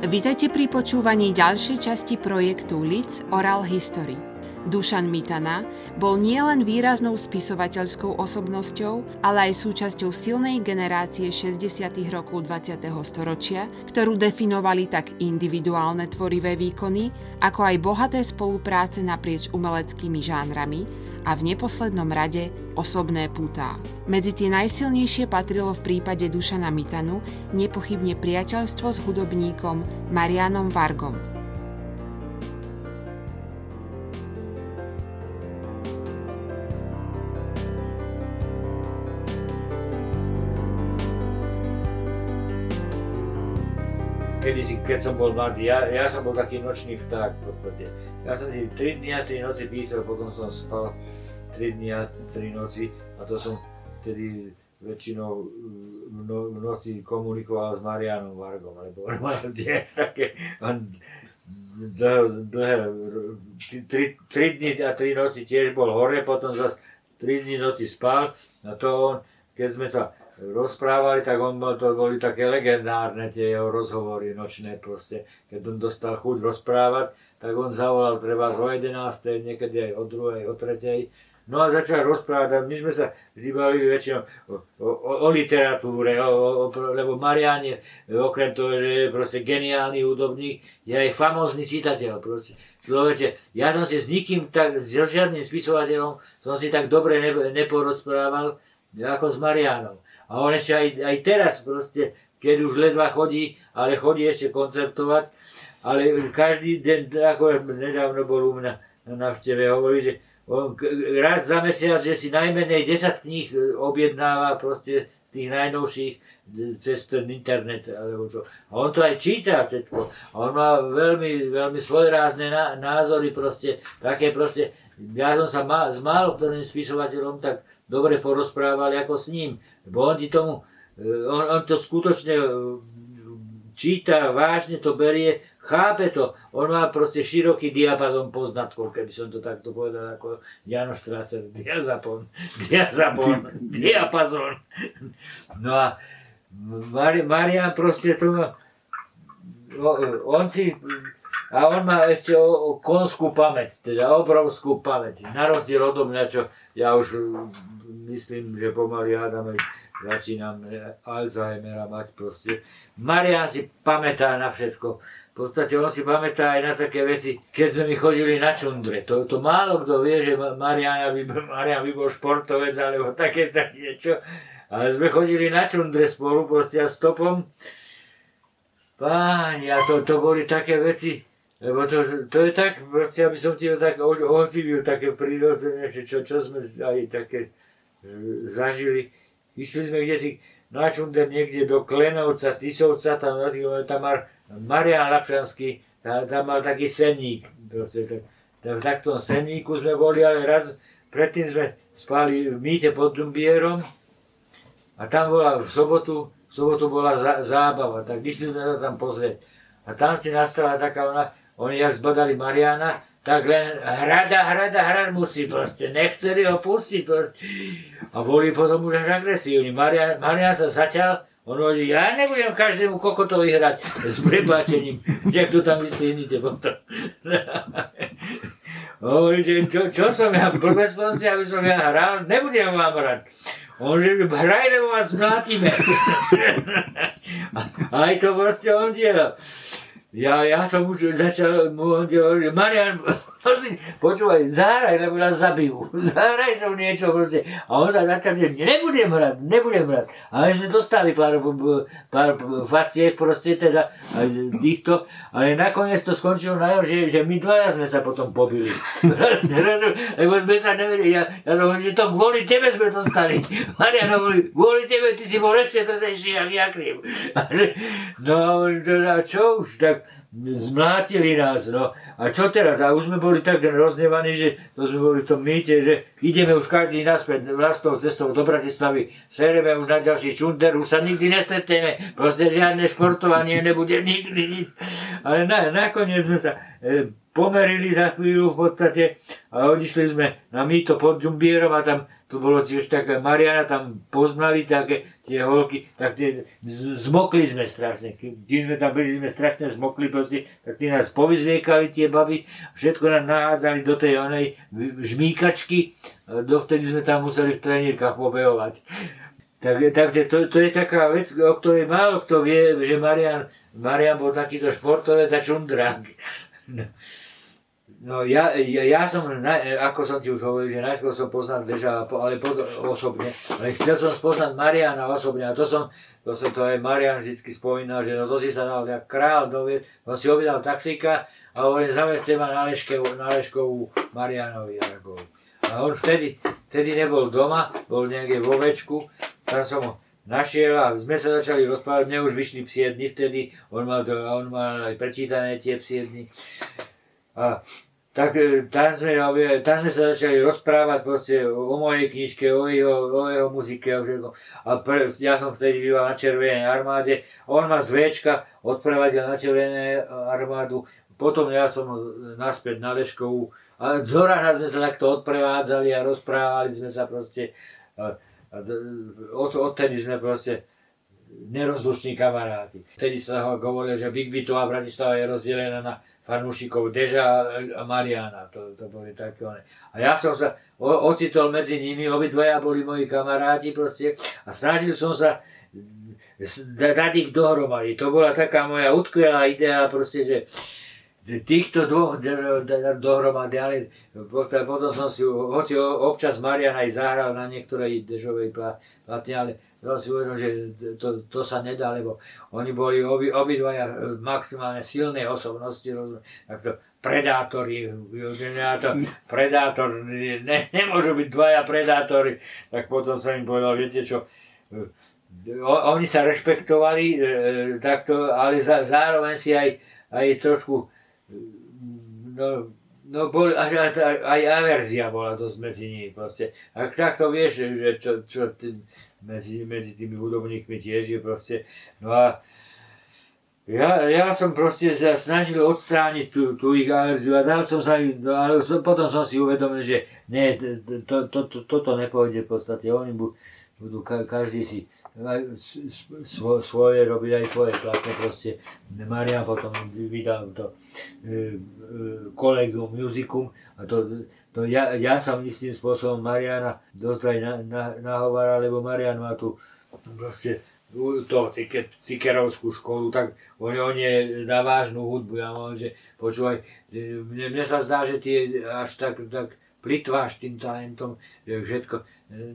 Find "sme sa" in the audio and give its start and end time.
69.68-70.16, 82.78-83.10, 208.54-208.78, 257.80-258.04, 260.36-260.76, 286.22-286.54, 340.96-341.36, 349.86-350.02, 364.56-364.88, 366.72-367.04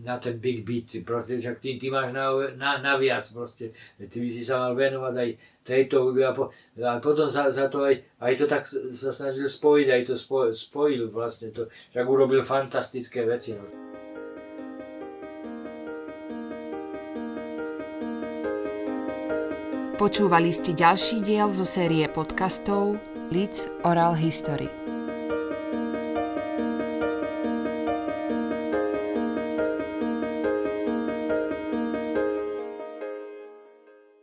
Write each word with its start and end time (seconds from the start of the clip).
na 0.05 0.15
ten 0.21 0.39
big 0.39 0.63
beat, 0.63 0.87
proste, 1.03 1.41
však 1.41 1.59
ty, 1.59 1.75
ty 1.75 1.91
máš 1.91 2.13
na, 2.15 2.31
na, 2.55 2.79
na 2.79 2.93
ty 2.95 4.17
by 4.21 4.29
si 4.29 4.41
sa 4.45 4.61
mal 4.61 4.73
venovať 4.77 5.13
aj 5.17 5.29
tejto 5.65 5.95
hudbe 6.05 6.23
a, 6.23 6.31
po, 6.31 6.53
a 6.79 7.01
potom 7.01 7.27
za, 7.27 7.49
za 7.49 7.67
to 7.67 7.83
aj, 7.83 7.97
aj 8.21 8.33
to 8.37 8.45
tak 8.45 8.63
sa 8.69 9.11
snažil 9.11 9.49
spojiť, 9.49 9.87
aj 9.89 10.01
to 10.07 10.13
spoj, 10.15 10.53
spojil 10.53 11.09
vlastne, 11.09 11.49
to, 11.51 11.67
však 11.91 12.05
urobil 12.05 12.45
fantastické 12.45 13.25
veci. 13.25 13.57
No. 13.57 13.65
Počúvali 19.95 20.51
ste 20.51 20.75
ďalší 20.75 21.23
diel 21.23 21.49
zo 21.55 21.63
série 21.63 22.05
podcastov 22.11 22.99
Leeds 23.31 23.71
Oral 23.81 24.13
History. 24.13 24.84